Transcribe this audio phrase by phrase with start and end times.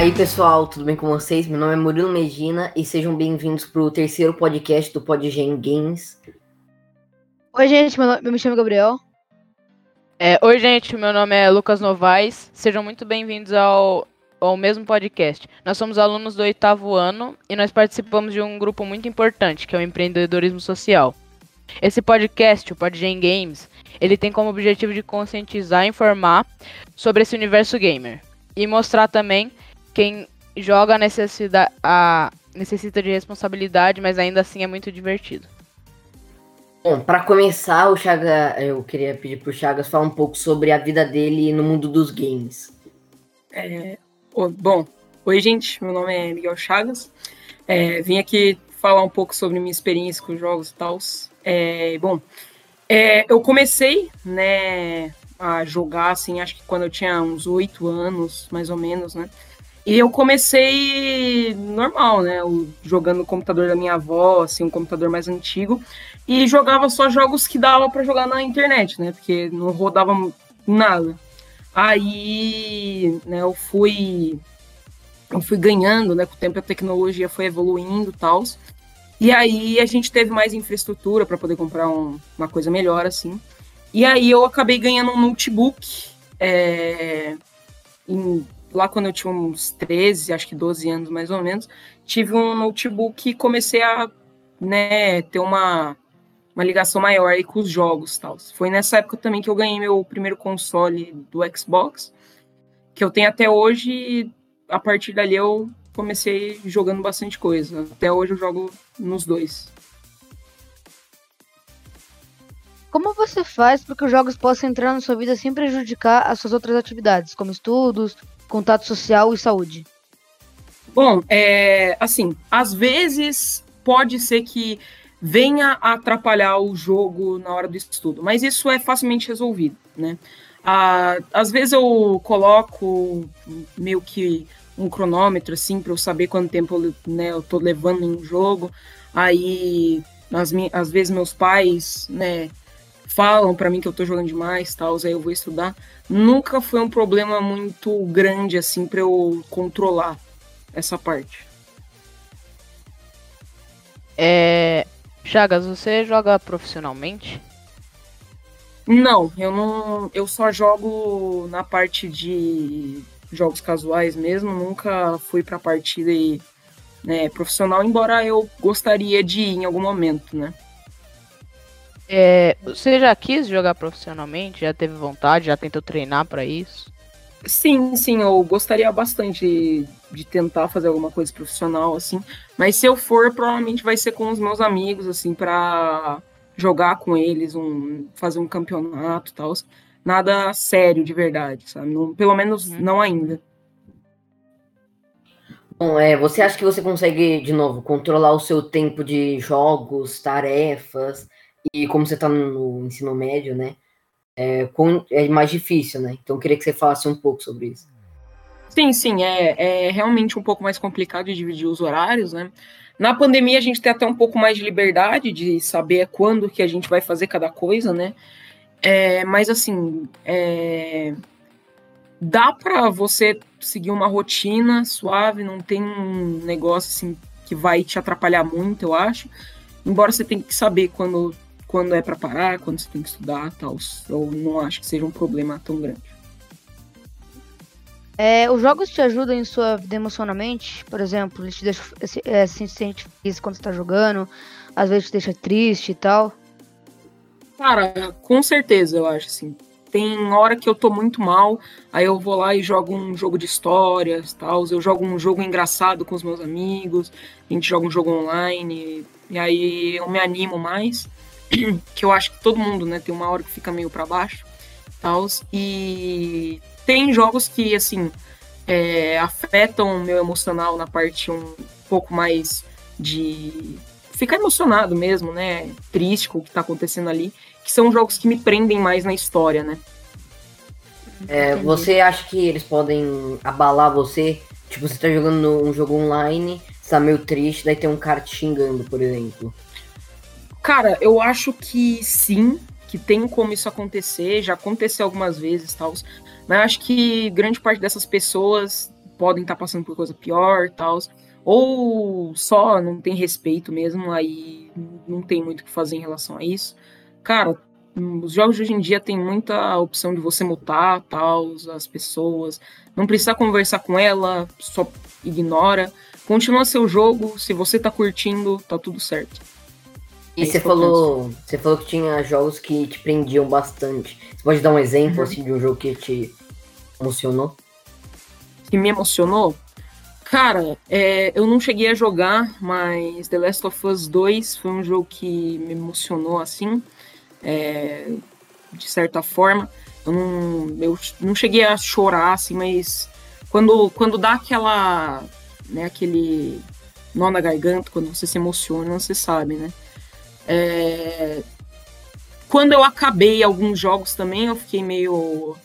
[0.00, 1.46] aí, pessoal, tudo bem com vocês?
[1.46, 6.18] Meu nome é Murilo Medina e sejam bem-vindos para o terceiro podcast do Podgen Games.
[7.52, 8.98] Oi, gente, meu nome, eu me chamo Gabriel.
[10.18, 12.50] É, oi, gente, meu nome é Lucas Novaes.
[12.54, 14.08] Sejam muito bem-vindos ao,
[14.40, 15.46] ao mesmo podcast.
[15.66, 19.76] Nós somos alunos do oitavo ano e nós participamos de um grupo muito importante, que
[19.76, 21.14] é o empreendedorismo social.
[21.82, 23.68] Esse podcast, o Podgen Games,
[24.00, 26.46] ele tem como objetivo de conscientizar e informar
[26.96, 28.22] sobre esse universo gamer
[28.56, 29.52] e mostrar também
[29.92, 35.46] quem joga necessida, a, necessita de responsabilidade, mas ainda assim é muito divertido.
[36.82, 40.78] Bom, para começar, o Chaga, eu queria pedir pro Chagas falar um pouco sobre a
[40.78, 42.72] vida dele no mundo dos games.
[43.52, 43.98] É,
[44.32, 44.86] bom,
[45.24, 47.12] oi gente, meu nome é Miguel Chagas.
[47.68, 50.98] É, vim aqui falar um pouco sobre minha experiência com jogos e tal.
[51.44, 52.18] É, bom,
[52.88, 58.48] é, eu comecei, né, a jogar, assim, acho que quando eu tinha uns oito anos,
[58.50, 59.28] mais ou menos, né?
[59.84, 62.38] E eu comecei normal, né?
[62.82, 65.82] Jogando no computador da minha avó, assim, um computador mais antigo.
[66.28, 69.12] E jogava só jogos que dava para jogar na internet, né?
[69.12, 70.14] Porque não rodava
[70.66, 71.16] nada.
[71.74, 74.38] Aí, né, eu fui
[75.30, 78.42] eu fui ganhando, né, com o tempo a tecnologia foi evoluindo, tal.
[79.20, 83.40] E aí a gente teve mais infraestrutura para poder comprar um, uma coisa melhor assim.
[83.94, 87.36] E aí eu acabei ganhando um notebook é,
[88.08, 91.68] em lá quando eu tinha uns 13, acho que 12 anos mais ou menos,
[92.04, 94.10] tive um notebook e comecei a
[94.60, 95.96] né, ter uma,
[96.54, 98.38] uma ligação maior aí com os jogos tal.
[98.54, 102.12] Foi nessa época também que eu ganhei meu primeiro console do Xbox,
[102.94, 104.30] que eu tenho até hoje, e
[104.68, 107.82] a partir dali eu comecei jogando bastante coisa.
[107.92, 109.70] Até hoje eu jogo nos dois.
[112.90, 116.40] Como você faz para que os jogos possam entrar na sua vida sem prejudicar as
[116.40, 118.16] suas outras atividades, como estudos,
[118.50, 119.86] contato social e saúde?
[120.94, 124.78] Bom, é, assim, às vezes pode ser que
[125.22, 130.18] venha a atrapalhar o jogo na hora do estudo, mas isso é facilmente resolvido, né?
[130.64, 133.28] Ah, às vezes eu coloco
[133.78, 134.46] meio que
[134.76, 138.70] um cronômetro assim para eu saber quanto tempo né, eu tô levando em um jogo.
[139.14, 142.50] Aí, às, às vezes meus pais, né,
[143.10, 145.74] falam para mim que eu tô jogando demais, tal, aí eu vou estudar.
[146.08, 150.16] Nunca foi um problema muito grande assim para eu controlar
[150.72, 151.44] essa parte.
[154.16, 154.86] É,
[155.24, 157.40] Chagas, você joga profissionalmente?
[158.86, 165.58] Não, eu não, eu só jogo na parte de jogos casuais mesmo, nunca fui para
[165.58, 166.40] partida e,
[167.02, 170.54] né, profissional, embora eu gostaria de ir em algum momento, né?
[172.12, 174.62] É, você já quis jogar profissionalmente?
[174.62, 175.46] Já teve vontade?
[175.46, 176.92] Já tentou treinar para isso?
[177.46, 182.20] Sim, sim, eu gostaria bastante de, de, tentar fazer alguma coisa profissional, assim.
[182.58, 186.20] Mas se eu for, provavelmente vai ser com os meus amigos, assim, para
[186.56, 189.52] jogar com eles, um, fazer um campeonato e tal.
[190.04, 191.94] Nada sério, de verdade, sabe?
[191.94, 192.80] Não, pelo menos uhum.
[192.80, 193.40] não ainda.
[195.78, 200.20] Bom, é, você acha que você consegue, de novo, controlar o seu tempo de jogos,
[200.20, 201.28] tarefas,
[201.72, 203.76] e como você está no ensino médio, né?
[204.36, 204.68] É,
[205.10, 206.16] é, mais difícil, né?
[206.22, 207.88] Então eu queria que você falasse um pouco sobre isso.
[208.68, 212.50] Sim, sim, é, é realmente um pouco mais complicado de dividir os horários, né?
[212.98, 216.62] Na pandemia a gente tem até um pouco mais de liberdade de saber quando que
[216.62, 218.14] a gente vai fazer cada coisa, né?
[218.82, 221.14] É, mas assim, é,
[222.20, 227.98] dá para você seguir uma rotina suave, não tem um negócio assim que vai te
[227.98, 229.28] atrapalhar muito, eu acho.
[229.84, 231.34] Embora você tenha que saber quando
[231.70, 233.76] quando é para parar, quando você tem que estudar, tal.
[234.08, 236.02] Eu não acho que seja um problema tão grande.
[238.18, 240.84] É, os jogos te ajudam em sua vida emocionalmente?
[240.86, 241.84] Por exemplo, eles te deixam
[242.24, 244.28] é, se sente feliz quando você tá jogando,
[244.74, 246.32] às vezes te deixa triste e tal?
[247.56, 249.56] Cara, com certeza, eu acho, assim.
[249.92, 251.60] Tem hora que eu tô muito mal,
[251.92, 254.64] aí eu vou lá e jogo um jogo de histórias, tal.
[254.68, 257.12] Eu jogo um jogo engraçado com os meus amigos,
[257.48, 261.08] a gente joga um jogo online, e aí eu me animo mais.
[261.94, 264.44] que eu acho que todo mundo, né, tem uma hora que fica meio para baixo,
[265.00, 268.10] tals, e tem jogos que, assim,
[268.66, 271.54] é, afetam o meu emocional na parte um
[271.88, 272.64] pouco mais
[272.98, 273.78] de
[274.12, 277.32] ficar emocionado mesmo, né, triste com o que tá acontecendo ali,
[277.64, 279.78] que são jogos que me prendem mais na história, né.
[281.28, 284.40] É, você acha que eles podem abalar você?
[284.68, 288.20] Tipo, você tá jogando um jogo online, você tá meio triste, daí tem um cara
[288.20, 289.52] te xingando, por exemplo.
[290.62, 295.94] Cara, eu acho que sim, que tem como isso acontecer, já aconteceu algumas vezes, tal.
[296.46, 300.70] Mas eu acho que grande parte dessas pessoas podem estar tá passando por coisa pior
[300.70, 300.98] tal.
[301.44, 304.70] Ou só não tem respeito mesmo, aí
[305.08, 306.76] não tem muito o que fazer em relação a isso.
[307.22, 307.56] Cara,
[307.96, 312.60] os jogos de hoje em dia tem muita opção de você mutar tal, as pessoas.
[312.94, 314.86] Não precisa conversar com ela, só
[315.24, 315.92] ignora.
[316.26, 319.40] Continua seu jogo, se você tá curtindo, tá tudo certo.
[320.42, 324.18] E você falou, você falou que tinha jogos que te prendiam bastante.
[324.36, 325.22] Você pode dar um exemplo uhum.
[325.22, 326.34] assim de um jogo que te
[327.00, 327.56] emocionou?
[328.70, 329.54] Que me emocionou?
[330.24, 334.84] Cara, é, eu não cheguei a jogar, mas The Last of Us 2 foi um
[334.84, 336.80] jogo que me emocionou assim,
[337.42, 338.12] é,
[338.72, 339.68] de certa forma.
[340.06, 343.08] Eu não, eu não cheguei a chorar assim, mas
[343.50, 345.24] quando, quando dá aquela,
[345.68, 346.62] né, aquele
[347.12, 349.72] nó na garganta, quando você se emociona, você sabe, né?
[350.52, 351.42] É,
[352.48, 355.56] quando eu acabei alguns jogos também, eu fiquei meio,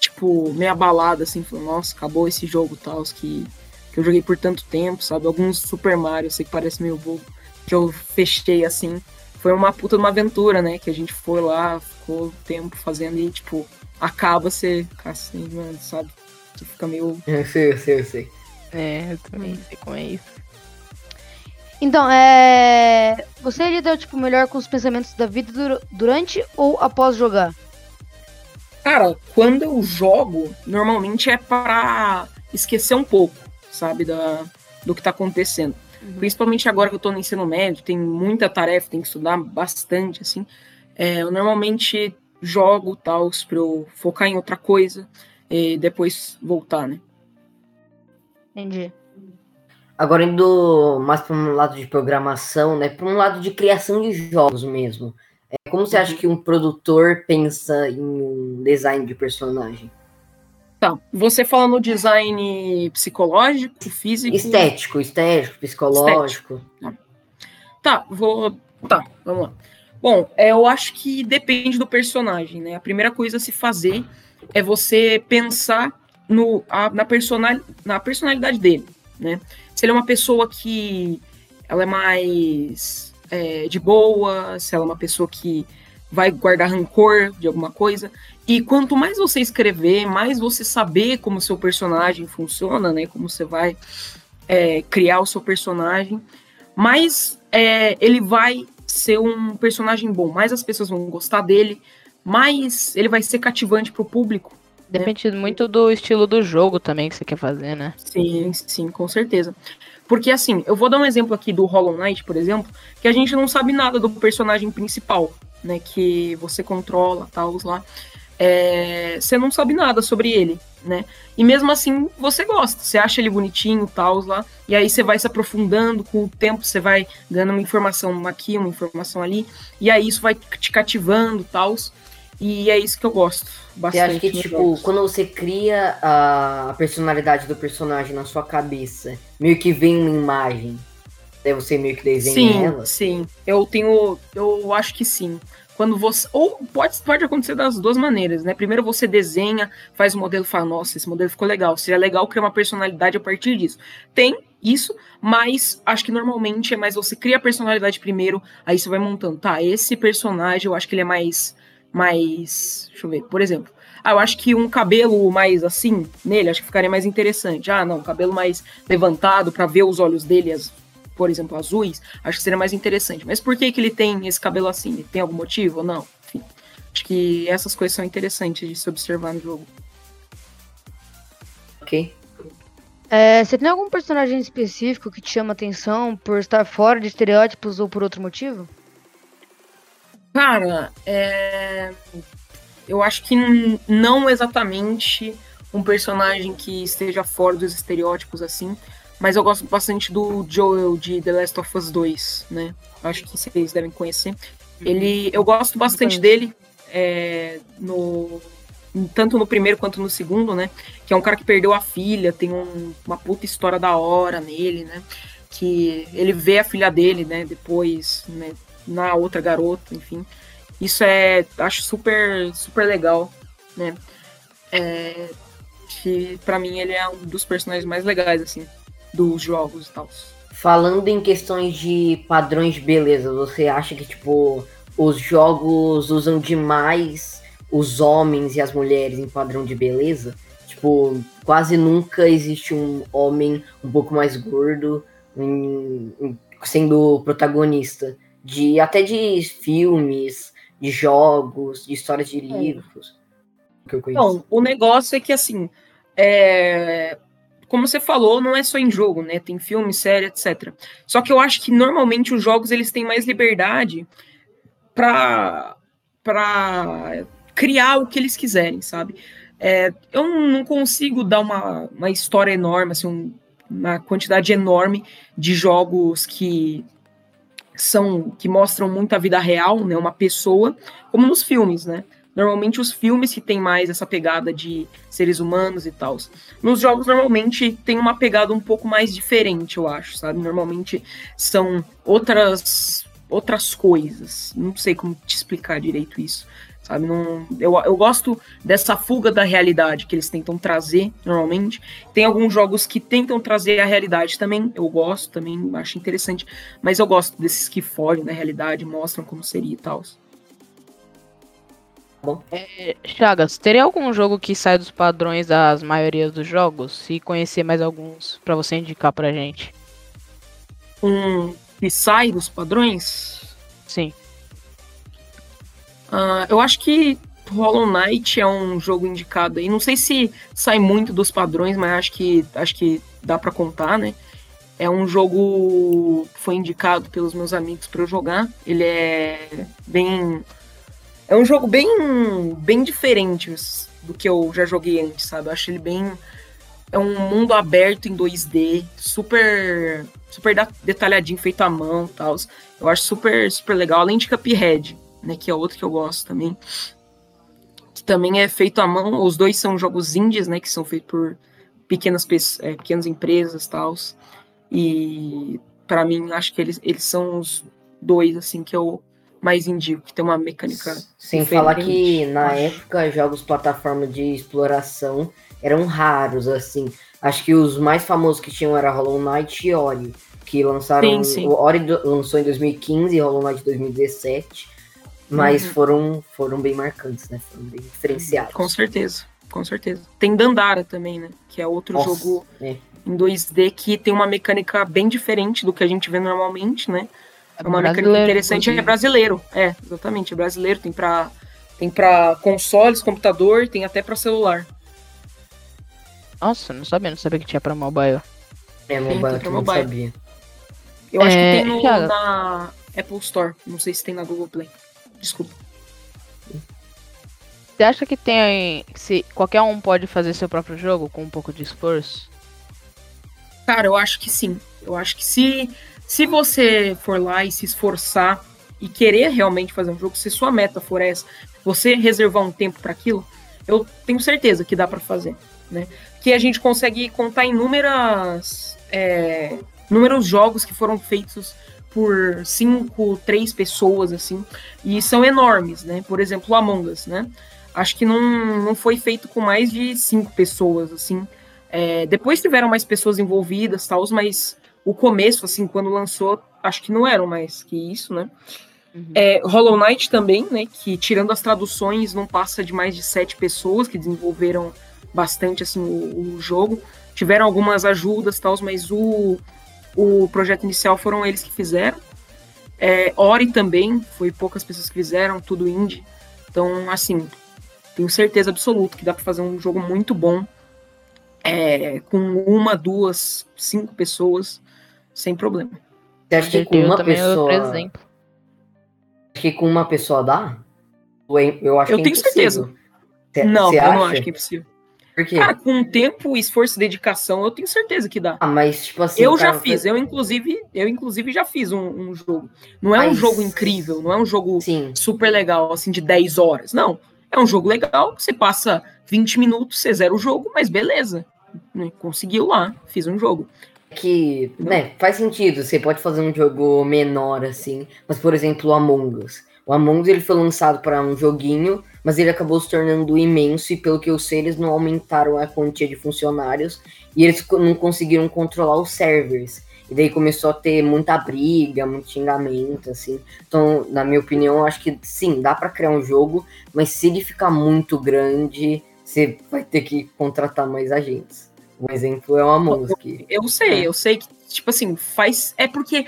[0.00, 3.46] tipo, meio abalado, assim, falando, nossa, acabou esse jogo tal, que
[3.92, 5.26] que eu joguei por tanto tempo, sabe?
[5.26, 7.24] Alguns Super Mario, eu sei que parece meio bobo,
[7.66, 9.02] que eu fechei assim.
[9.40, 10.78] Foi uma puta de uma aventura, né?
[10.78, 13.66] Que a gente foi lá, ficou tempo fazendo e, tipo,
[14.00, 16.10] acaba você assim, mano, sabe?
[16.54, 17.20] Você fica meio.
[17.26, 18.28] Eu sei, eu sei, eu sei.
[18.72, 20.24] É, eu também sei como é isso.
[21.80, 23.24] Então, é.
[23.40, 27.54] Você lida, tipo, melhor com os pensamentos da vida durante ou após jogar?
[28.82, 33.48] Cara, quando eu jogo, normalmente é para esquecer um pouco
[33.78, 34.44] sabe, da,
[34.84, 35.74] do que está acontecendo.
[36.02, 36.14] Uhum.
[36.14, 40.22] Principalmente agora que eu estou no ensino médio, tem muita tarefa, tem que estudar bastante,
[40.22, 40.46] assim.
[40.94, 45.08] É, eu normalmente jogo tal para eu focar em outra coisa
[45.50, 47.00] e depois voltar, né?
[48.54, 48.92] Entendi.
[49.98, 52.88] Agora indo mais para um lado de programação, né?
[52.88, 55.12] Para um lado de criação de jogos mesmo.
[55.50, 56.18] É, como você acha uhum.
[56.18, 59.90] que um produtor pensa em um design de personagem?
[60.78, 60.96] Tá.
[61.12, 64.36] Você fala no design psicológico, físico.
[64.36, 66.54] Estético, estético, psicológico.
[66.54, 67.00] Estético.
[67.82, 68.00] Tá.
[68.00, 68.56] tá, vou.
[68.88, 69.52] Tá, vamos lá.
[70.00, 72.76] Bom, é, eu acho que depende do personagem, né?
[72.76, 74.04] A primeira coisa a se fazer
[74.54, 75.92] é você pensar
[76.28, 78.86] no, a, na, personal, na personalidade dele,
[79.18, 79.40] né?
[79.78, 81.22] Se ele é uma pessoa que
[81.68, 85.64] ela é mais é, de boa, se ela é uma pessoa que
[86.10, 88.10] vai guardar rancor de alguma coisa.
[88.44, 93.06] E quanto mais você escrever, mais você saber como seu personagem funciona, né?
[93.06, 93.76] Como você vai
[94.48, 96.20] é, criar o seu personagem,
[96.74, 101.80] mais é, ele vai ser um personagem bom, mais as pessoas vão gostar dele,
[102.24, 104.57] mais ele vai ser cativante para o público.
[104.90, 105.00] Né?
[105.00, 107.94] Depende muito do estilo do jogo também que você quer fazer, né?
[107.96, 109.54] Sim, sim, com certeza.
[110.06, 113.12] Porque assim, eu vou dar um exemplo aqui do Hollow Knight, por exemplo, que a
[113.12, 115.32] gente não sabe nada do personagem principal,
[115.62, 115.78] né?
[115.78, 117.84] Que você controla, tal, lá
[118.38, 121.04] é, você não sabe nada sobre ele, né?
[121.36, 125.18] E mesmo assim você gosta, você acha ele bonitinho, tal, lá, e aí você vai
[125.18, 129.44] se aprofundando com o tempo, você vai dando uma informação aqui, uma informação ali,
[129.80, 131.74] e aí isso vai te cativando, tal,
[132.40, 134.02] e é isso que eu gosto bastante.
[134.02, 134.82] Você acha que, tipo, jogos.
[134.82, 140.78] quando você cria a personalidade do personagem na sua cabeça, meio que vem uma imagem,
[141.42, 142.86] daí você meio que desenha sim, ela?
[142.86, 145.40] Sim, eu tenho, eu acho que sim
[145.78, 146.28] quando você.
[146.32, 148.52] Ou pode, pode acontecer das duas maneiras, né?
[148.52, 151.76] Primeiro você desenha, faz o modelo e fala, nossa, esse modelo ficou legal.
[151.76, 153.78] Seria legal criar uma personalidade a partir disso.
[154.12, 158.88] Tem isso, mas acho que normalmente é mais você cria a personalidade primeiro, aí você
[158.88, 159.38] vai montando.
[159.38, 161.56] Tá, esse personagem eu acho que ele é mais.
[161.92, 162.88] Mais.
[162.90, 163.72] Deixa eu ver, por exemplo.
[164.02, 167.70] Ah, eu acho que um cabelo mais assim nele, acho que ficaria mais interessante.
[167.70, 170.72] Ah, não, cabelo mais levantado para ver os olhos dele, as
[171.18, 173.26] por exemplo, azuis, acho que seria mais interessante.
[173.26, 175.04] Mas por que, que ele tem esse cabelo assim?
[175.10, 176.06] tem algum motivo ou não?
[176.24, 176.40] Enfim,
[176.94, 179.66] acho que essas coisas são interessantes de se observar no jogo.
[181.82, 182.14] Ok.
[183.10, 187.80] É, você tem algum personagem específico que te chama atenção por estar fora de estereótipos
[187.80, 188.68] ou por outro motivo?
[190.38, 191.90] Cara, é...
[192.88, 193.34] eu acho que
[193.88, 195.34] não exatamente
[195.74, 198.76] um personagem que esteja fora dos estereótipos assim,
[199.18, 202.72] mas eu gosto bastante do Joel de The Last of Us 2, né?
[203.02, 204.32] Acho que vocês devem conhecer.
[204.80, 206.54] Ele, eu gosto bastante dele,
[206.88, 208.40] é, no,
[209.12, 210.70] tanto no primeiro quanto no segundo, né?
[211.04, 214.40] Que é um cara que perdeu a filha, tem um, uma puta história da hora
[214.40, 215.02] nele, né?
[215.50, 217.44] Que ele vê a filha dele, né?
[217.44, 218.52] Depois, né?
[218.88, 220.24] Na outra garota, enfim.
[220.80, 223.32] Isso é, acho super, super legal,
[223.76, 223.94] né?
[224.72, 225.28] É,
[225.88, 228.66] que para mim ele é um dos personagens mais legais, assim
[229.12, 230.08] dos jogos e tal.
[230.52, 234.66] Falando em questões de padrões de beleza, você acha que, tipo,
[234.96, 240.34] os jogos usam demais os homens e as mulheres em padrão de beleza?
[240.78, 245.04] tipo, quase nunca existe um homem um pouco mais gordo
[245.36, 248.16] em, em, sendo protagonista.
[248.44, 252.40] De, até de filmes, de jogos, de histórias de é.
[252.40, 253.18] livros.
[253.88, 254.22] Que eu conheço.
[254.22, 255.68] Não, o negócio é que assim.
[256.16, 257.18] É...
[257.66, 259.38] Como você falou, não é só em jogo, né?
[259.38, 260.72] Tem filme, série, etc.
[261.06, 264.06] Só que eu acho que normalmente os jogos eles têm mais liberdade
[264.94, 265.76] para
[266.22, 269.16] para criar o que eles quiserem, sabe?
[269.58, 273.34] É, eu não consigo dar uma, uma história enorme, assim, um,
[273.68, 275.04] uma quantidade enorme
[275.36, 276.84] de jogos que
[277.82, 280.76] são que mostram muito a vida real, né, uma pessoa,
[281.10, 282.04] como nos filmes, né?
[282.34, 286.16] Normalmente os filmes que tem mais essa pegada de seres humanos e tal.
[286.62, 290.38] Nos jogos normalmente tem uma pegada um pouco mais diferente, eu acho, sabe?
[290.38, 291.02] Normalmente
[291.36, 294.52] são outras outras coisas.
[294.56, 296.46] Não sei como te explicar direito isso
[296.88, 297.06] sabe?
[297.06, 301.80] Não, eu, eu gosto dessa fuga da realidade que eles tentam trazer normalmente.
[302.14, 306.46] Tem alguns jogos que tentam trazer a realidade também, eu gosto também, acho interessante,
[306.80, 310.02] mas eu gosto desses que fogem da realidade, mostram como seria e tal.
[312.22, 312.42] Bom.
[312.50, 317.08] É, Chagas, teria algum jogo que sai dos padrões das maiorias dos jogos?
[317.08, 319.72] E conhecer mais alguns para você indicar pra gente?
[321.00, 323.56] Um que sai dos padrões?
[323.86, 324.12] Sim.
[326.10, 327.18] Uh, eu acho que
[327.50, 329.68] Hollow Knight é um jogo indicado aí.
[329.68, 333.98] Não sei se sai muito dos padrões, mas acho que acho que dá para contar,
[333.98, 334.14] né?
[334.78, 338.48] É um jogo que foi indicado pelos meus amigos para eu jogar.
[338.66, 340.44] Ele é bem
[341.26, 343.54] é um jogo bem bem diferente
[344.02, 345.48] do que eu já joguei antes, sabe?
[345.48, 346.12] Eu acho ele bem
[346.90, 352.36] é um mundo aberto em 2D, super super detalhadinho, feito à mão, tal.
[352.80, 354.96] Eu acho super super legal, além de Cuphead
[355.28, 356.56] né, que é outro que eu gosto também,
[357.94, 359.22] que também é feito à mão.
[359.22, 361.36] Os dois são jogos indies, né, que são feitos por
[361.86, 362.26] pequenas,
[362.60, 363.94] é, pequenas empresas, tal.
[364.72, 367.62] E para mim, acho que eles, eles são os
[368.00, 369.02] dois assim que eu
[369.40, 370.96] mais indico, que tem uma mecânica.
[371.16, 375.30] Sem falar que na época jogos plataforma de exploração
[375.62, 376.90] eram raros, assim.
[377.20, 381.08] Acho que os mais famosos que tinham era Hollow Knight e Ori, que lançaram.
[381.08, 381.46] Sim, sim.
[381.46, 384.77] O Ori lançou em 2015 e Hollow Knight em 2017.
[385.30, 385.72] Mas uhum.
[385.72, 387.40] foram, foram bem marcantes, né?
[387.50, 388.52] Foram bem diferenciados.
[388.54, 390.02] Com certeza, com certeza.
[390.18, 391.28] Tem Dandara também, né?
[391.48, 392.76] Que é outro Nossa, jogo é.
[393.06, 397.08] em 2D que tem uma mecânica bem diferente do que a gente vê normalmente, né?
[397.58, 399.40] É uma mecânica interessante, é brasileiro.
[399.52, 401.30] É, exatamente, é brasileiro, tem para
[401.78, 404.66] tem para consoles, computador, tem até para celular.
[406.40, 408.20] Nossa, não sabia, não sabia que tinha para mobile.
[408.88, 409.82] É, mobile, tem, mobile.
[409.82, 410.12] sabia.
[411.12, 414.48] Eu acho é, que tem no, na Apple Store, não sei se tem na Google
[414.48, 414.68] Play.
[415.20, 415.54] Desculpa.
[417.76, 418.84] Você acha que tem.
[418.96, 422.28] Se qualquer um pode fazer seu próprio jogo com um pouco de esforço?
[423.64, 424.60] Cara, eu acho que sim.
[424.82, 425.70] Eu acho que se,
[426.06, 428.44] se você for lá e se esforçar
[428.80, 431.24] e querer realmente fazer um jogo, se sua meta for essa,
[431.64, 433.24] você reservar um tempo para aquilo,
[433.66, 435.36] eu tenho certeza que dá para fazer,
[435.70, 435.86] né?
[436.20, 439.58] Que a gente consegue contar inúmeras é,
[439.88, 441.54] inúmeros jogos que foram feitos
[441.90, 444.44] por cinco, três pessoas, assim,
[444.84, 446.04] e são enormes, né?
[446.06, 447.28] Por exemplo, o Among Us, né?
[447.74, 451.26] Acho que não, não foi feito com mais de cinco pessoas, assim.
[451.70, 456.92] É, depois tiveram mais pessoas envolvidas, tal, mas o começo, assim, quando lançou, acho que
[456.92, 458.30] não eram mais que isso, né?
[458.94, 459.12] Uhum.
[459.14, 460.66] É, Hollow Knight também, né?
[460.66, 464.72] Que tirando as traduções, não passa de mais de sete pessoas que desenvolveram
[465.12, 466.80] bastante assim o, o jogo.
[467.14, 469.38] Tiveram algumas ajudas, tal, mas o
[469.96, 471.98] o projeto inicial foram eles que fizeram.
[472.78, 476.04] É, Ori também, foi poucas pessoas que fizeram, tudo indie.
[476.48, 477.26] Então, assim,
[477.96, 480.46] tenho certeza absoluta que dá para fazer um jogo muito bom
[481.42, 484.62] é, com uma, duas, cinco pessoas,
[485.12, 485.70] sem problema.
[486.28, 487.50] Você acha que com uma pessoa.
[487.52, 487.90] Acho
[489.34, 490.58] que com uma pessoa dá?
[491.28, 492.72] Eu acho eu que é tenho certeza.
[493.44, 494.66] não, eu não acho que é impossível.
[495.18, 495.36] Por quê?
[495.36, 498.36] Cara, com tempo, esforço e dedicação, eu tenho certeza que dá.
[498.38, 499.20] Ah, mas tipo assim.
[499.20, 502.48] Eu já fiz, eu inclusive, eu inclusive já fiz um, um jogo.
[502.80, 503.10] Não é mas...
[503.10, 504.92] um jogo incrível, não é um jogo Sim.
[504.94, 506.72] super legal, assim, de 10 horas.
[506.72, 507.00] Não.
[507.32, 511.26] É um jogo legal, você passa 20 minutos, você zera o jogo, mas beleza.
[511.74, 513.48] Né, conseguiu lá, fiz um jogo.
[513.90, 518.72] Que, né, faz sentido, você pode fazer um jogo menor assim, mas por exemplo, o
[518.72, 519.42] Among Us.
[519.68, 523.70] O Among Us ele foi lançado para um joguinho mas ele acabou se tornando imenso
[523.70, 526.80] e pelo que eu sei eles não aumentaram a quantia de funcionários
[527.14, 529.62] e eles não conseguiram controlar os servers.
[529.90, 533.20] E daí começou a ter muita briga, muito xingamento, assim.
[533.46, 537.08] Então, na minha opinião, eu acho que sim, dá para criar um jogo, mas se
[537.08, 541.50] ele ficar muito grande, você vai ter que contratar mais agentes.
[541.78, 542.92] Um exemplo é o Among Us.
[542.98, 543.26] Que...
[543.28, 545.52] Eu sei, eu sei que, tipo assim, faz.
[545.58, 546.06] É porque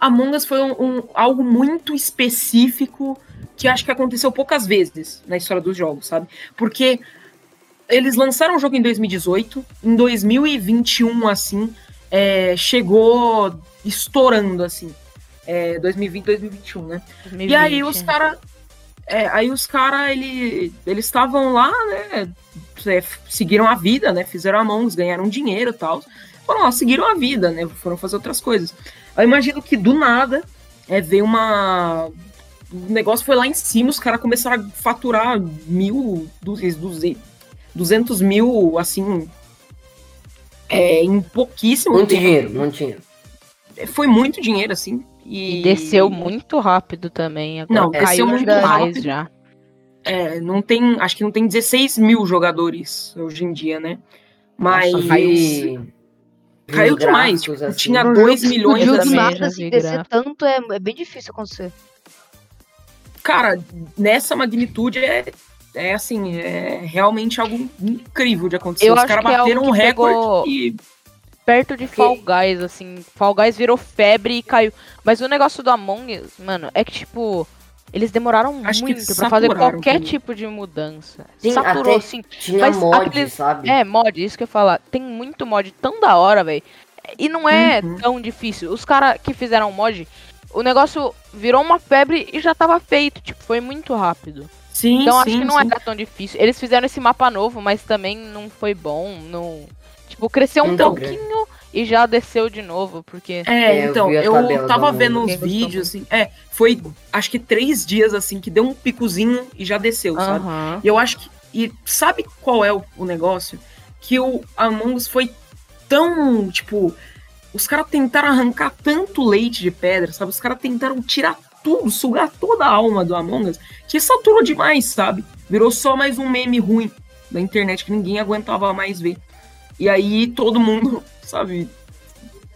[0.00, 3.18] Among Us foi um, um, algo muito específico
[3.56, 6.28] que acho que aconteceu poucas vezes na história dos jogos, sabe?
[6.56, 7.00] Porque
[7.88, 11.74] eles lançaram o jogo em 2018, em 2021, assim,
[12.10, 14.94] é, chegou estourando, assim.
[15.46, 17.02] É, 2020, 2021, né?
[17.24, 17.50] 2020.
[17.50, 18.38] E aí os caras.
[19.06, 22.28] É, aí os caras, ele, eles estavam lá, né?
[22.86, 24.22] É, seguiram a vida, né?
[24.24, 26.04] Fizeram a mão, ganharam dinheiro e tal.
[26.44, 27.66] Foram lá, seguiram a vida, né?
[27.66, 28.74] Foram fazer outras coisas.
[29.18, 30.42] Eu imagino que do nada
[30.88, 32.08] é, veio uma.
[32.72, 37.16] O negócio foi lá em cima, os caras começaram a faturar mil, duzentos,
[37.74, 39.28] duzentos mil, assim,
[40.68, 42.20] é, em pouquíssimo muito tempo.
[42.20, 43.00] dinheiro, muito dinheiro.
[43.88, 45.04] Foi muito dinheiro, assim.
[45.24, 47.60] E, e desceu muito rápido também.
[47.60, 49.28] Agora não, caiu muito mais já.
[50.04, 53.98] É, não tem, acho que não tem 16 mil jogadores hoje em dia, né?
[54.56, 54.92] Mas.
[54.92, 55.86] Nossa, caiu,
[56.68, 57.42] caiu demais.
[57.42, 57.76] Tipo, assim.
[57.76, 61.72] Tinha 2 milhões de nada, assim, descer tanto é, é bem difícil acontecer.
[63.22, 63.58] Cara,
[63.96, 65.26] nessa magnitude é,
[65.74, 68.88] é assim, é realmente algo incrível de acontecer.
[68.88, 70.46] Eu Os caras é bateram é um recorde pegou...
[70.46, 70.76] e
[71.44, 73.04] perto de Fall Guys, assim.
[73.14, 74.72] Fall Guys virou febre e caiu.
[75.02, 77.46] Mas o negócio do Among Us, mano, é que tipo.
[77.92, 80.08] Eles demoraram Acho muito pra fazer qualquer também.
[80.08, 81.24] tipo de mudança.
[81.38, 82.22] Sim, Saturou, assim.
[82.22, 83.32] Tinha mod, aqueles...
[83.32, 83.68] sabe?
[83.68, 84.80] É, mod, isso que eu ia falar.
[84.90, 86.62] Tem muito mod tão da hora, velho.
[87.18, 87.96] E não é uhum.
[87.96, 88.70] tão difícil.
[88.70, 90.06] Os caras que fizeram mod,
[90.52, 93.22] o negócio virou uma febre e já tava feito.
[93.22, 94.48] Tipo, foi muito rápido.
[94.72, 95.66] Sim, então sim, acho que não sim.
[95.66, 96.40] era tão difícil.
[96.40, 99.18] Eles fizeram esse mapa novo, mas também não foi bom.
[99.30, 99.64] Não...
[100.08, 103.42] Tipo, cresceu um então, pouquinho e já desceu de novo, porque.
[103.46, 106.06] É, então, eu, eu tava vendo uns vídeos, assim.
[106.10, 106.80] É, foi
[107.12, 110.20] acho que três dias assim que deu um picozinho e já desceu, uhum.
[110.20, 110.44] sabe?
[110.82, 111.30] E eu acho que.
[111.52, 113.58] E sabe qual é o, o negócio?
[114.00, 115.30] Que o Among Us foi
[115.88, 116.94] tão, tipo.
[117.52, 120.30] Os caras tentaram arrancar tanto leite de pedra, sabe?
[120.30, 124.86] Os caras tentaram tirar tudo, sugar toda a alma do Among Us, que saturou demais,
[124.86, 125.24] sabe?
[125.48, 126.90] Virou só mais um meme ruim
[127.30, 129.16] da internet que ninguém aguentava mais ver.
[129.78, 131.68] E aí todo mundo, sabe,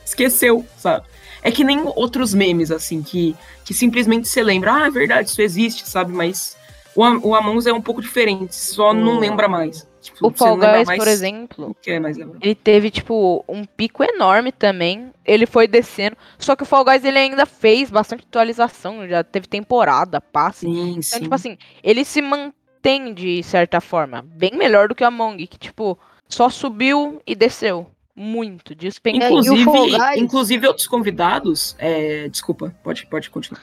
[0.05, 1.07] esqueceu, sabe?
[1.43, 5.43] É que nem outros memes, assim, que, que simplesmente você lembra, ah, é verdade, isso
[5.43, 6.13] existe, sabe?
[6.13, 6.57] Mas
[6.95, 9.87] o, o Among Us é um pouco diferente, só não lembra mais.
[10.03, 11.95] Tipo, o Fall Guys, por exemplo, é
[12.41, 15.13] ele teve, tipo, um pico enorme também.
[15.25, 16.17] Ele foi descendo.
[16.41, 19.07] Só que o Fall Guys, ele ainda fez bastante atualização.
[19.07, 20.67] Já teve temporada, passe.
[20.67, 21.21] Sim, então, sim.
[21.21, 24.23] tipo assim, ele se mantém de certa forma.
[24.23, 25.97] Bem melhor do que o Among, que, tipo,
[26.29, 27.87] só subiu e desceu.
[28.15, 29.41] Muito, despencou.
[29.41, 30.17] Inclusive, Guys...
[30.17, 31.75] inclusive outros convidados.
[31.79, 32.29] É...
[32.29, 33.63] Desculpa, pode, pode continuar.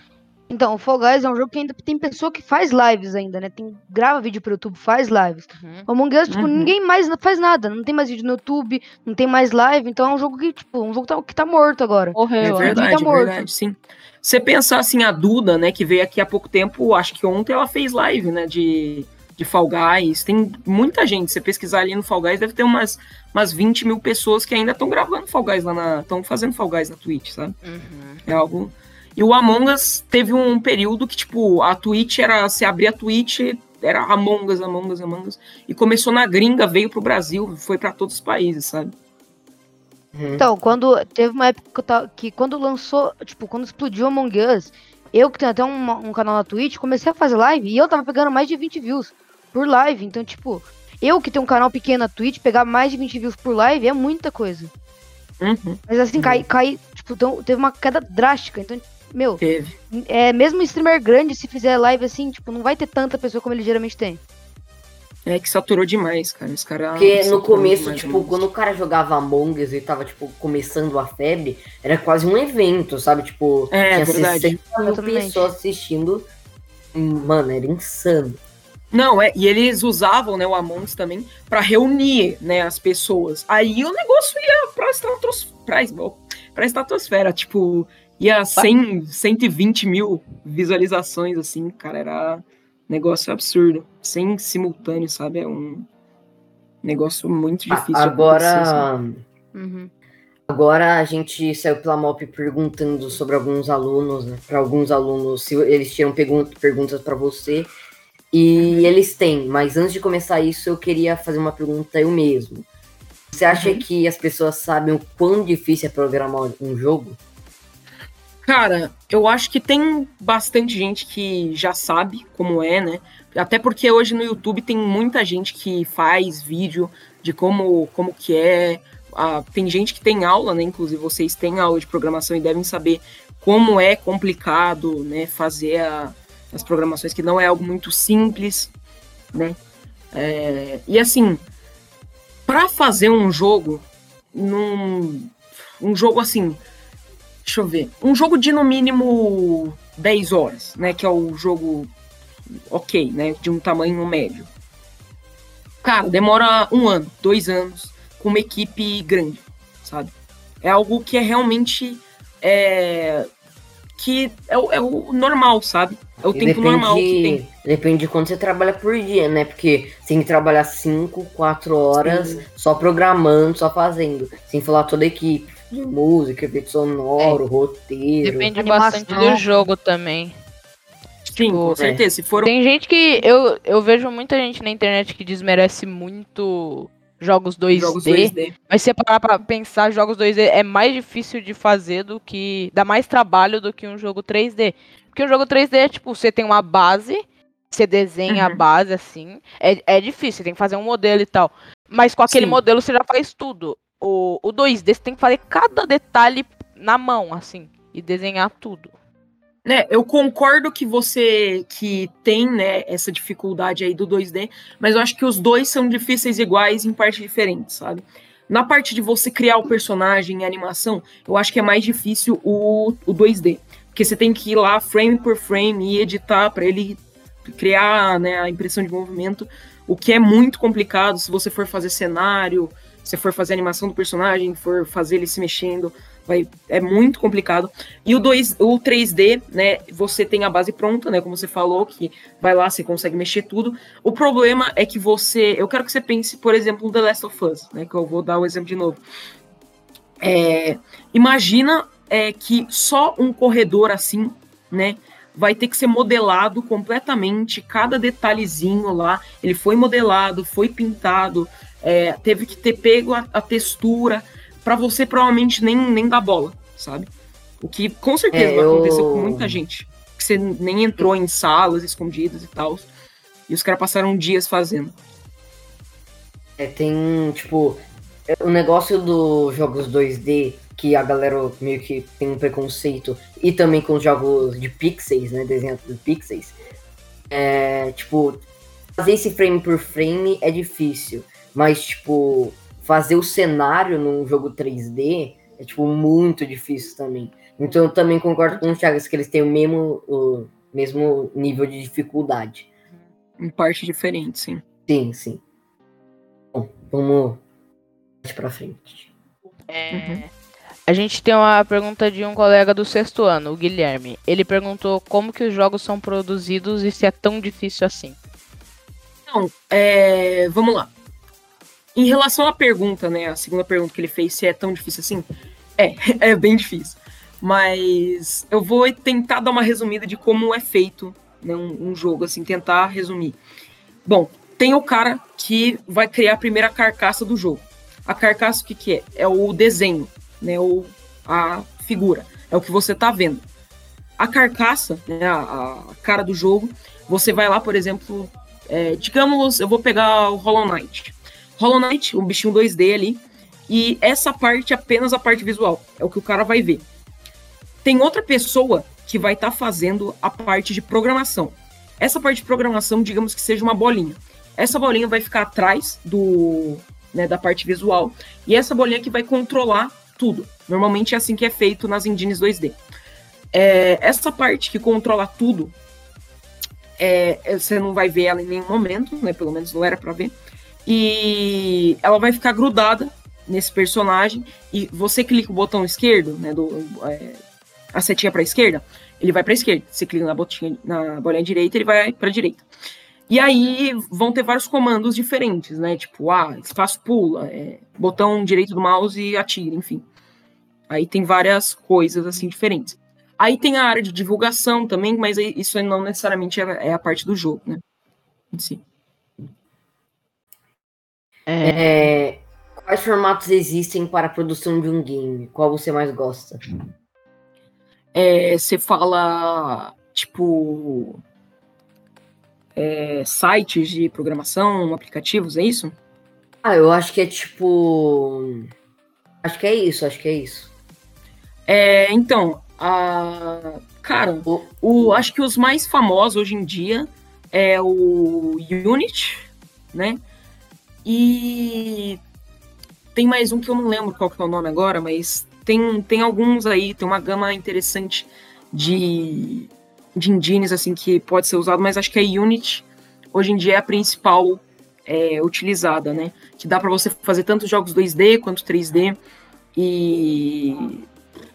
[0.50, 3.40] Então, o Fall Guys é um jogo que ainda tem pessoa que faz lives ainda,
[3.40, 3.52] né?
[3.52, 5.48] Tem, grava vídeo pro YouTube, faz lives.
[5.64, 5.84] Uhum.
[5.86, 6.48] O Among Us, tipo, uhum.
[6.48, 7.70] ninguém mais faz nada.
[7.70, 9.88] Não tem mais vídeo no YouTube, não tem mais live.
[9.88, 12.12] Então é um jogo que, tipo, um jogo que tá, que tá morto agora.
[12.14, 13.22] Morreu, é verdade, tá morto.
[13.22, 13.76] É verdade, sim.
[14.20, 17.54] Você pensar assim, a Duda, né, que veio aqui há pouco tempo, acho que ontem
[17.54, 19.06] ela fez live, né, de
[19.40, 20.22] de Fall Guys.
[20.22, 21.32] Tem muita gente.
[21.32, 23.00] Você pesquisar ali no Fall Guys, deve ter umas,
[23.34, 26.00] umas 20 mil pessoas que ainda estão gravando Fall Guys lá na.
[26.02, 27.56] estão fazendo Fall Guys na Twitch, sabe?
[27.64, 28.18] Uhum.
[28.28, 28.72] É algo.
[29.16, 32.50] E o Among Us teve um período que, tipo, a Twitch era.
[32.50, 33.40] Se abrir a Twitch,
[33.82, 35.40] era Among Us, Among Us, Among Us.
[35.68, 38.92] E começou na gringa, veio pro Brasil, foi para todos os países, sabe?
[40.14, 40.34] Uhum.
[40.36, 44.74] Então, quando teve uma época que, quando lançou, tipo, quando explodiu Among Us,
[45.14, 47.88] eu que tenho até um, um, canal na Twitch, comecei a fazer live e eu
[47.88, 49.14] tava pegando mais de 20 views
[49.52, 50.06] por live.
[50.06, 50.62] Então, tipo,
[51.02, 53.88] eu que tenho um canal pequeno na Twitch, pegar mais de 20 views por live
[53.88, 54.66] é muita coisa.
[55.40, 55.78] Uhum.
[55.88, 56.24] Mas assim, uhum.
[56.24, 58.62] cai, cai, tipo, então, teve uma queda drástica.
[58.62, 58.80] Então,
[59.14, 59.76] meu, teve.
[60.08, 63.54] é mesmo streamer grande, se fizer live assim, tipo, não vai ter tanta pessoa como
[63.56, 64.20] ele geralmente tem.
[65.26, 66.52] É que saturou demais, cara.
[66.52, 66.92] Os caras.
[66.92, 71.06] Porque no começo, tipo, quando o cara jogava Among Us e tava, tipo, começando a
[71.06, 73.24] febre, era quase um evento, sabe?
[73.24, 74.60] Tipo, é, tinha verdade.
[74.76, 76.26] 60 mil pessoas assistindo.
[76.94, 78.34] Mano, era insano.
[78.92, 83.46] Não, é, e eles usavam, né, o Among Us também para reunir, né, as pessoas.
[83.48, 85.78] Aí o negócio ia pra, estratos, pra,
[86.56, 87.88] pra estratosfera, tipo,
[88.20, 92.44] ia 100, 120 mil visualizações, assim, cara, era
[92.90, 93.86] negócio absurdo.
[94.02, 95.40] Sem simultâneo, sabe?
[95.40, 95.86] É um
[96.82, 97.96] negócio muito difícil.
[97.96, 99.00] Agora.
[99.54, 99.90] Uhum.
[100.48, 104.36] Agora a gente saiu pela MOP perguntando sobre alguns alunos, né?
[104.48, 107.64] Para alguns alunos, se eles tinham perguntas para você.
[108.32, 112.64] E eles têm, mas antes de começar isso, eu queria fazer uma pergunta eu mesmo.
[113.32, 113.80] Você acha uhum.
[113.80, 117.16] que as pessoas sabem o quão difícil é programar um jogo?
[118.42, 123.00] Cara, eu acho que tem bastante gente que já sabe como é, né?
[123.36, 126.90] Até porque hoje no YouTube tem muita gente que faz vídeo
[127.22, 128.82] de como, como que é.
[129.14, 130.64] Ah, tem gente que tem aula, né?
[130.64, 133.00] Inclusive vocês têm aula de programação e devem saber
[133.40, 135.28] como é complicado, né?
[135.28, 136.14] Fazer a,
[136.52, 138.70] as programações, que não é algo muito simples,
[139.34, 139.56] né?
[140.14, 141.38] É, e assim,
[142.46, 143.82] para fazer um jogo,
[144.34, 145.30] num,
[145.82, 146.56] um jogo assim,
[147.46, 150.94] deixa eu ver, um jogo de no mínimo 10 horas, né?
[150.94, 151.88] Que é o jogo
[152.70, 153.36] ok, né?
[153.42, 154.48] De um tamanho médio.
[155.84, 159.40] Cara, demora um ano, dois anos, com uma equipe grande,
[159.84, 160.12] sabe?
[160.62, 161.98] É algo que é realmente.
[162.42, 163.26] É,
[164.00, 165.98] que é, é o normal, sabe?
[166.24, 167.48] É o tempo depende, normal que tem.
[167.66, 169.46] Depende de quanto você trabalha por dia, né?
[169.46, 172.42] Porque você tem que trabalhar 5, 4 horas Sim.
[172.56, 174.30] só programando, só fazendo.
[174.48, 175.48] Sem falar toda a equipe.
[175.72, 177.48] Música, efeito sonoro, é.
[177.48, 178.32] roteiro.
[178.32, 179.02] Depende animação.
[179.02, 180.34] bastante do jogo também.
[181.26, 182.16] Sim, tipo, com certeza.
[182.16, 182.44] Se for...
[182.44, 183.22] Tem gente que.
[183.24, 187.80] Eu, eu vejo muita gente na internet que desmerece muito jogos 2D.
[187.80, 188.54] Jogos 2D.
[188.70, 192.72] Mas se parar pra pensar, jogos 2D é mais difícil de fazer do que.
[192.74, 194.74] dá mais trabalho do que um jogo 3D.
[195.10, 197.26] Porque um jogo 3D é tipo, você tem uma base,
[197.70, 198.52] você desenha uhum.
[198.52, 199.42] a base assim.
[199.60, 201.52] É, é difícil, você tem que fazer um modelo e tal.
[201.88, 202.52] Mas com aquele Sim.
[202.52, 203.78] modelo você já faz tudo.
[204.00, 207.70] O, o 2D você tem que fazer cada detalhe na mão, assim.
[207.94, 208.90] E desenhar tudo.
[209.70, 215.02] Né, eu concordo que você que tem né, essa dificuldade aí do 2D, mas eu
[215.02, 218.04] acho que os dois são difíceis iguais em partes diferentes, sabe?
[218.50, 222.42] Na parte de você criar o personagem em animação, eu acho que é mais difícil
[222.44, 223.60] o, o 2D.
[223.90, 226.98] Porque você tem que ir lá frame por frame e editar para ele
[227.56, 229.48] criar né, a impressão de movimento,
[229.86, 232.72] o que é muito complicado se você for fazer cenário,
[233.10, 235.92] se for fazer animação do personagem, for fazer ele se mexendo,
[236.28, 237.68] vai, é muito complicado.
[238.06, 241.88] E o, 2, o 3D, né, você tem a base pronta, né, como você falou,
[241.88, 243.76] que vai lá, você consegue mexer tudo.
[244.04, 247.26] O problema é que você, eu quero que você pense, por exemplo, no The Last
[247.26, 249.00] of Us, né, que eu vou dar o exemplo de novo.
[250.22, 250.78] É,
[251.12, 254.30] imagina é que só um corredor assim,
[254.72, 254.98] né,
[255.34, 261.48] vai ter que ser modelado completamente, cada detalhezinho lá, ele foi modelado, foi pintado,
[261.82, 264.24] é, teve que ter pego a, a textura,
[264.64, 267.08] para você provavelmente nem, nem dar bola, sabe?
[267.62, 268.84] O que com certeza é, eu...
[268.84, 269.88] com muita gente,
[270.18, 272.80] que você nem entrou em salas escondidas e tal,
[273.50, 274.94] e os caras passaram dias fazendo.
[276.58, 277.78] É, tem, tipo,
[278.40, 283.82] o negócio dos jogos 2D que a galera meio que tem um preconceito, e também
[283.82, 286.54] com os jogos de pixels, né, desenhos de pixels,
[287.30, 288.40] é, tipo,
[288.94, 295.36] fazer esse frame por frame é difícil, mas, tipo, fazer o cenário num jogo 3D
[295.60, 297.30] é, tipo, muito difícil também.
[297.60, 301.66] Então, eu também concordo com os Thiago que eles têm o mesmo, o mesmo nível
[301.66, 302.72] de dificuldade.
[303.38, 304.62] Em parte diferente, sim.
[304.88, 305.42] Sim, sim.
[306.54, 307.38] Bom, vamos
[308.34, 309.14] para frente.
[309.68, 309.94] É...
[309.94, 310.24] Uhum.
[310.88, 314.18] A gente tem uma pergunta de um colega do sexto ano, o Guilherme.
[314.26, 318.16] Ele perguntou como que os jogos são produzidos e se é tão difícil assim.
[319.22, 320.50] Então, é...
[320.50, 320.90] vamos lá.
[321.96, 325.02] Em relação à pergunta, né, a segunda pergunta que ele fez, se é tão difícil
[325.02, 325.24] assim,
[325.78, 325.96] é,
[326.32, 326.98] é bem difícil.
[327.42, 332.26] Mas eu vou tentar dar uma resumida de como é feito né, um, um jogo,
[332.26, 333.34] assim, tentar resumir.
[334.06, 337.62] Bom, tem o cara que vai criar a primeira carcaça do jogo.
[338.06, 339.04] A carcaça, o que, que é?
[339.16, 340.08] É o desenho
[340.42, 340.86] né, ou
[341.26, 342.26] a figura.
[342.52, 343.40] É o que você está vendo.
[344.18, 346.70] A carcaça, né, a, a, cara do jogo,
[347.08, 348.30] você vai lá, por exemplo,
[348.68, 351.14] é, digamos, eu vou pegar o Hollow Knight.
[351.60, 353.20] Hollow Knight, um bichinho 2D ali,
[353.70, 356.80] e essa parte é apenas a parte visual, é o que o cara vai ver.
[357.84, 361.52] Tem outra pessoa que vai estar tá fazendo a parte de programação.
[362.00, 364.16] Essa parte de programação, digamos que seja uma bolinha.
[364.56, 366.78] Essa bolinha vai ficar atrás do,
[367.14, 368.12] né, da parte visual,
[368.48, 370.48] e essa bolinha que vai controlar tudo.
[370.68, 372.74] Normalmente é assim que é feito nas engines 2D.
[373.52, 375.72] É, essa parte que controla tudo,
[377.00, 379.34] é, você não vai ver ela em nenhum momento, né?
[379.34, 380.32] Pelo menos não era para ver.
[380.92, 383.08] E ela vai ficar grudada
[383.48, 386.52] nesse personagem e você clica o botão esquerdo, né?
[386.52, 387.34] Do, é,
[387.94, 388.84] a setinha para esquerda,
[389.22, 389.86] ele vai para esquerda.
[389.92, 392.64] Você clica na, botinha, na bolinha direita, ele vai para direita.
[393.30, 395.96] E aí vão ter vários comandos diferentes, né?
[395.96, 400.04] Tipo, ah, espaço pula, é, botão direito do mouse e atira, enfim.
[400.90, 402.98] Aí tem várias coisas assim diferentes.
[403.38, 407.28] Aí tem a área de divulgação também, mas isso não necessariamente é, é a parte
[407.28, 407.78] do jogo, né?
[408.58, 408.82] Sim.
[411.46, 412.40] É,
[412.76, 415.48] quais formatos existem para a produção de um game?
[415.48, 416.60] Qual você mais gosta?
[418.14, 421.22] É, você fala, tipo,
[422.76, 425.92] é, sites de programação, aplicativos, é isso?
[426.64, 428.66] Ah, eu acho que é tipo.
[429.42, 430.70] Acho que é isso, acho que é isso.
[431.66, 437.08] É, então, a, cara, o, o, acho que os mais famosos hoje em dia
[437.52, 439.38] é o Unity,
[439.94, 440.20] né?
[441.12, 442.20] E
[443.16, 446.04] tem mais um que eu não lembro qual que é o nome agora, mas tem,
[446.04, 448.28] tem alguns aí, tem uma gama interessante
[448.72, 449.68] de,
[450.16, 452.86] de engines assim que pode ser usado, mas acho que a Unity
[453.34, 454.60] hoje em dia é a principal
[455.04, 456.32] é, utilizada, né?
[456.60, 459.18] Que dá para você fazer tanto jogos 2D quanto 3D
[459.76, 461.04] e,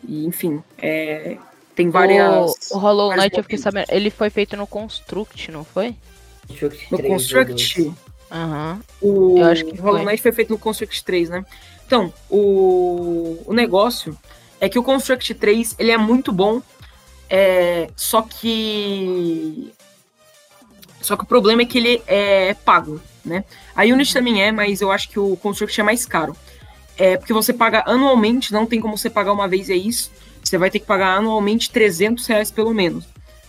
[0.03, 1.39] e enfim, é,
[1.77, 2.73] tem várias.
[2.73, 5.95] O, o Hollow Knight, eu fiquei sabendo, ele foi feito no Construct, não foi?
[6.91, 7.95] No Construct?
[8.35, 8.81] Uhum.
[9.01, 11.47] O eu acho que Hollow Knight foi feito no Construct 3, né?
[11.87, 14.19] Então, o, o negócio
[14.61, 16.61] é que o Construct 3 ele é muito bom,
[17.31, 19.73] é, só que
[21.01, 23.45] só que o problema é que ele é pago, né?
[23.77, 26.35] A Unity também é, mas eu acho que o Construct é mais caro.
[26.97, 30.11] É porque você paga anualmente, não tem como você pagar uma vez, é isso.
[30.43, 33.05] Você vai ter que pagar anualmente 300 reais pelo menos,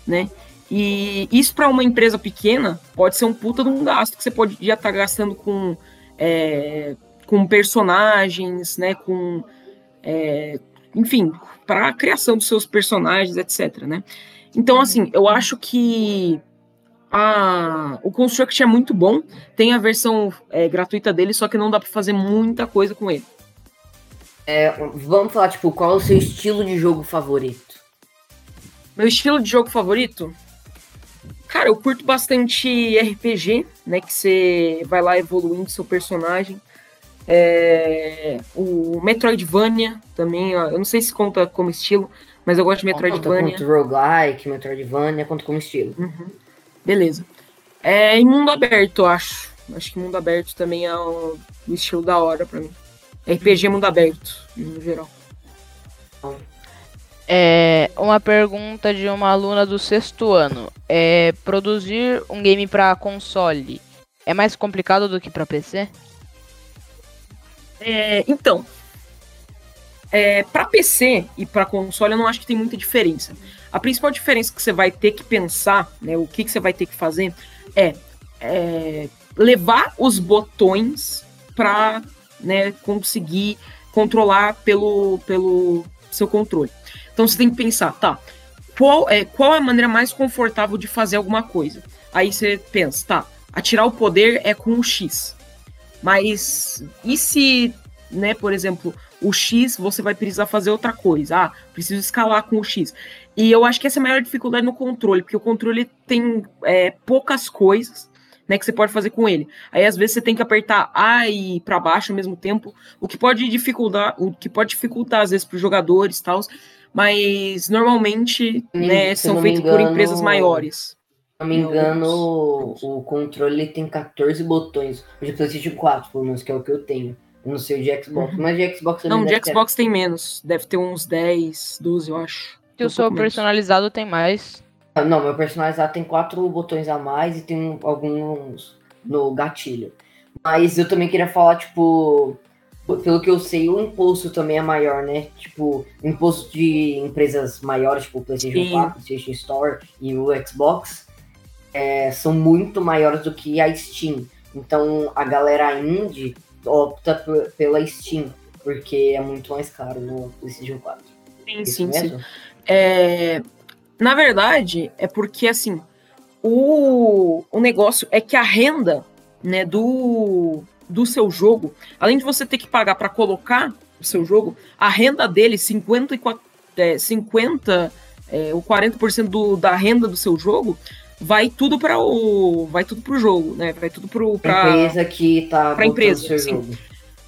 [0.06, 0.30] né?
[0.69, 4.32] E isso para uma empresa pequena pode ser um puta de um gasto que você
[4.32, 5.78] pode já estar tá gastando com,
[6.17, 6.95] é,
[7.28, 8.95] com personagens, né?
[8.95, 9.43] Com,
[10.01, 10.60] é,
[10.95, 11.32] enfim,
[11.67, 13.84] para a criação dos seus personagens, etc.
[13.84, 14.04] Né?
[14.56, 16.39] Então, assim, eu acho que
[17.12, 19.21] a, o Construct é muito bom.
[19.56, 23.12] Tem a versão é, gratuita dele, só que não dá para fazer muita coisa com
[23.12, 23.25] ele.
[24.47, 27.75] É, vamos falar, tipo, qual é o seu estilo de jogo favorito?
[28.95, 30.34] Meu estilo de jogo favorito?
[31.56, 34.02] Cara, eu curto bastante RPG, né?
[34.02, 36.60] Que você vai lá evoluindo seu personagem.
[37.26, 42.12] É, o Metroidvania também, ó, eu não sei se conta como estilo,
[42.46, 43.58] mas eu gosto de Metroidvania.
[43.58, 45.96] Conta roguelike, Metroidvania, conta como estilo.
[45.98, 46.28] Uhum.
[46.84, 47.26] Beleza.
[47.82, 49.50] É, em mundo aberto, eu acho.
[49.74, 51.38] Acho que mundo aberto também é o,
[51.70, 52.72] o estilo da hora pra mim.
[53.26, 55.10] RPG mundo aberto, no geral.
[57.28, 60.72] É, uma pergunta de uma aluna do sexto ano.
[60.88, 63.82] É, produzir um game para console
[64.26, 65.88] é mais complicado do que para PC?
[67.80, 68.66] É, então,
[70.12, 73.34] é, para PC e para console eu não acho que tem muita diferença.
[73.72, 76.74] A principal diferença que você vai ter que pensar, né, o que, que você vai
[76.74, 77.34] ter que fazer
[77.76, 77.96] é,
[78.40, 82.02] é levar os botões para
[82.40, 83.58] né, conseguir
[83.92, 86.72] controlar pelo, pelo seu controle.
[87.15, 88.19] Então você tem que pensar, tá,
[88.78, 91.82] qual é, qual é a maneira mais confortável de fazer alguma coisa?
[92.13, 95.34] Aí você pensa, tá, atirar o poder é com o X.
[96.04, 97.73] Mas e se,
[98.12, 101.38] né, por exemplo, o X você vai precisar fazer outra coisa?
[101.38, 102.93] Ah, preciso escalar com o X.
[103.36, 106.45] E eu acho que essa é a maior dificuldade no controle, porque o controle tem
[106.63, 108.10] é, poucas coisas
[108.47, 109.47] né, que você pode fazer com ele.
[109.71, 113.08] Aí às vezes você tem que apertar A e para baixo ao mesmo tempo, o
[113.08, 116.41] que pode dificultar, o que pode dificultar às vezes para os jogadores, tal.
[116.95, 120.95] Mas normalmente, né, são feitos por empresas maiores.
[121.36, 125.03] Se não me engano, o, o controle tem 14 botões.
[125.21, 127.17] O de PlayStation 4, pelo menos, que é o que eu tenho.
[127.45, 128.41] Eu não sei o de Xbox, uhum.
[128.41, 129.17] mas de Xbox também.
[129.17, 129.84] Não, de Xbox ter.
[129.84, 130.41] tem menos.
[130.41, 132.62] Deve ter uns 10, 12, eu acho.
[132.79, 134.63] E o seu personalizado tem mais.
[134.95, 139.91] Ah, não, meu personalizado tem quatro botões a mais e tem alguns no gatilho.
[140.41, 142.38] Mas eu também queria falar, tipo,
[142.86, 145.28] pelo que eu sei, o imposto também é maior, né?
[145.38, 148.71] Tipo, o imposto de empresas maiores, tipo o PlayStation Sim.
[148.71, 151.08] 4, PlayStation Store e o Xbox,
[151.74, 154.28] é, são muito maiores do que a Steam.
[154.54, 157.24] Então a galera indie opta
[157.58, 158.32] pela Steam,
[158.63, 161.04] porque é muito mais caro no PlayStation 4.
[161.45, 162.19] Sim, Isso sim, mesmo?
[162.19, 162.26] sim.
[162.67, 163.41] É,
[164.00, 165.82] na verdade, é porque assim,
[166.41, 169.04] o, o negócio é que a renda
[169.43, 174.26] né, do, do seu jogo, além de você ter que pagar para colocar o seu
[174.26, 176.41] jogo, a renda dele, 54,
[176.78, 177.91] é, 50
[178.30, 180.78] é, ou 40% do, da renda do seu jogo,
[181.19, 183.74] vai tudo para o vai tudo pro jogo, né?
[183.74, 186.52] Vai tudo pro pra empresa que tá para empresa, sim.
[186.52, 186.78] Jogo.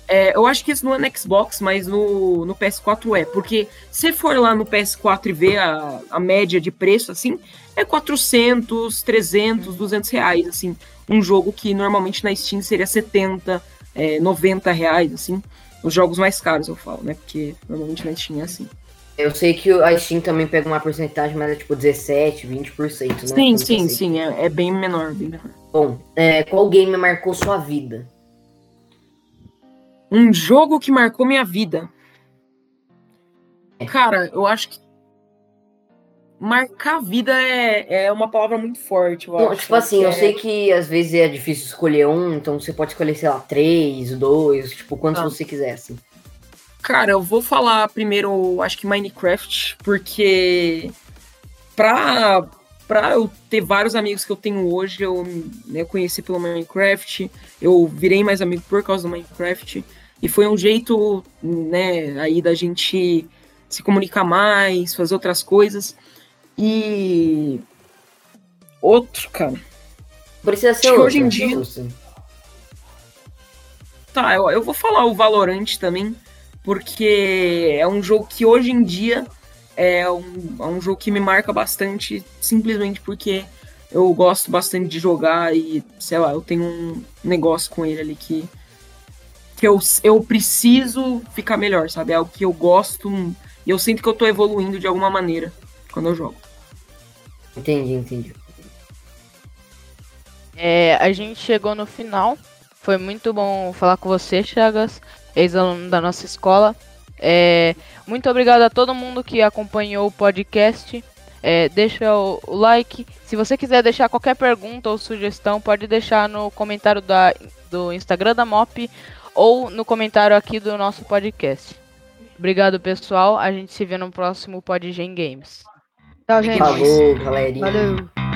[0.08, 3.26] É, eu acho que isso não é no Xbox, mas no, no PS4 é.
[3.26, 7.38] Porque se for lá no PS4 e ver a, a média de preço, assim,
[7.76, 10.78] é 400, 300, 200 reais, assim.
[11.10, 13.62] Um jogo que normalmente na Steam seria 70,
[13.96, 15.41] é, 90 reais, assim.
[15.84, 17.13] Os jogos mais caros, eu falo, né?
[17.13, 18.67] Porque normalmente na Steam é assim.
[19.17, 23.17] Eu sei que a Steam também pega uma porcentagem, mas é tipo 17, 20%, né?
[23.17, 23.89] Sim, sim, assim.
[23.89, 24.20] sim.
[24.20, 25.50] É, é, bem menor, bem menor.
[25.74, 28.08] Bom, é, qual game marcou sua vida?
[30.12, 31.89] Um jogo que marcou minha vida.
[33.88, 34.80] Cara, eu acho que.
[36.39, 39.30] Marcar a vida é, é uma palavra muito forte.
[39.30, 40.13] Não, tipo assim, eu é...
[40.13, 44.12] sei que às vezes é difícil escolher um, então você pode escolher, sei lá, três,
[44.12, 45.26] dois, tipo, quantos ah.
[45.26, 45.97] você quiser, assim.
[46.82, 50.91] Cara, eu vou falar primeiro, acho que Minecraft, porque
[51.76, 52.47] pra,
[52.88, 55.26] pra eu ter vários amigos que eu tenho hoje, eu
[55.65, 57.30] né, conheci pelo Minecraft,
[57.62, 59.84] eu virei mais amigo por causa do Minecraft,
[60.21, 63.28] e foi um jeito, né, aí da gente
[63.67, 65.95] se comunicar mais, fazer outras coisas.
[66.58, 67.62] E
[68.82, 69.60] outro, cara.
[70.43, 71.62] Precisa ser outro, hoje em dia.
[74.13, 76.15] Tá, eu, eu vou falar o Valorant também,
[76.63, 79.28] porque é um jogo que hoje em dia
[79.76, 83.46] é um, é um jogo que me marca bastante, simplesmente porque
[83.91, 88.15] eu gosto bastante de jogar e, sei lá, eu tenho um negócio com ele ali
[88.15, 88.43] que,
[89.56, 92.12] que eu, eu preciso ficar melhor, sabe?
[92.12, 95.54] É algo que eu gosto e eu sinto que eu tô evoluindo de alguma maneira
[95.91, 96.47] quando eu jogo.
[97.58, 98.34] Entendi, entendi.
[100.56, 102.38] É, a gente chegou no final.
[102.74, 105.02] Foi muito bom falar com você, Chagas,
[105.36, 106.76] ex-aluno da nossa escola.
[107.20, 111.04] É, muito obrigado a todo mundo que acompanhou o podcast.
[111.43, 113.06] É, deixa o, o, like.
[113.26, 117.34] Se você quiser deixar qualquer pergunta ou sugestão, pode deixar no comentário da,
[117.70, 118.89] do Instagram da MOP
[119.36, 121.76] ou no comentário aqui do nosso podcast.
[122.38, 123.38] Obrigado, pessoal.
[123.38, 125.63] A gente se vê no próximo Podgen Games.
[126.30, 126.58] Tchau, gente.
[126.58, 127.66] Falou, galerinha.
[127.66, 128.27] Valeu.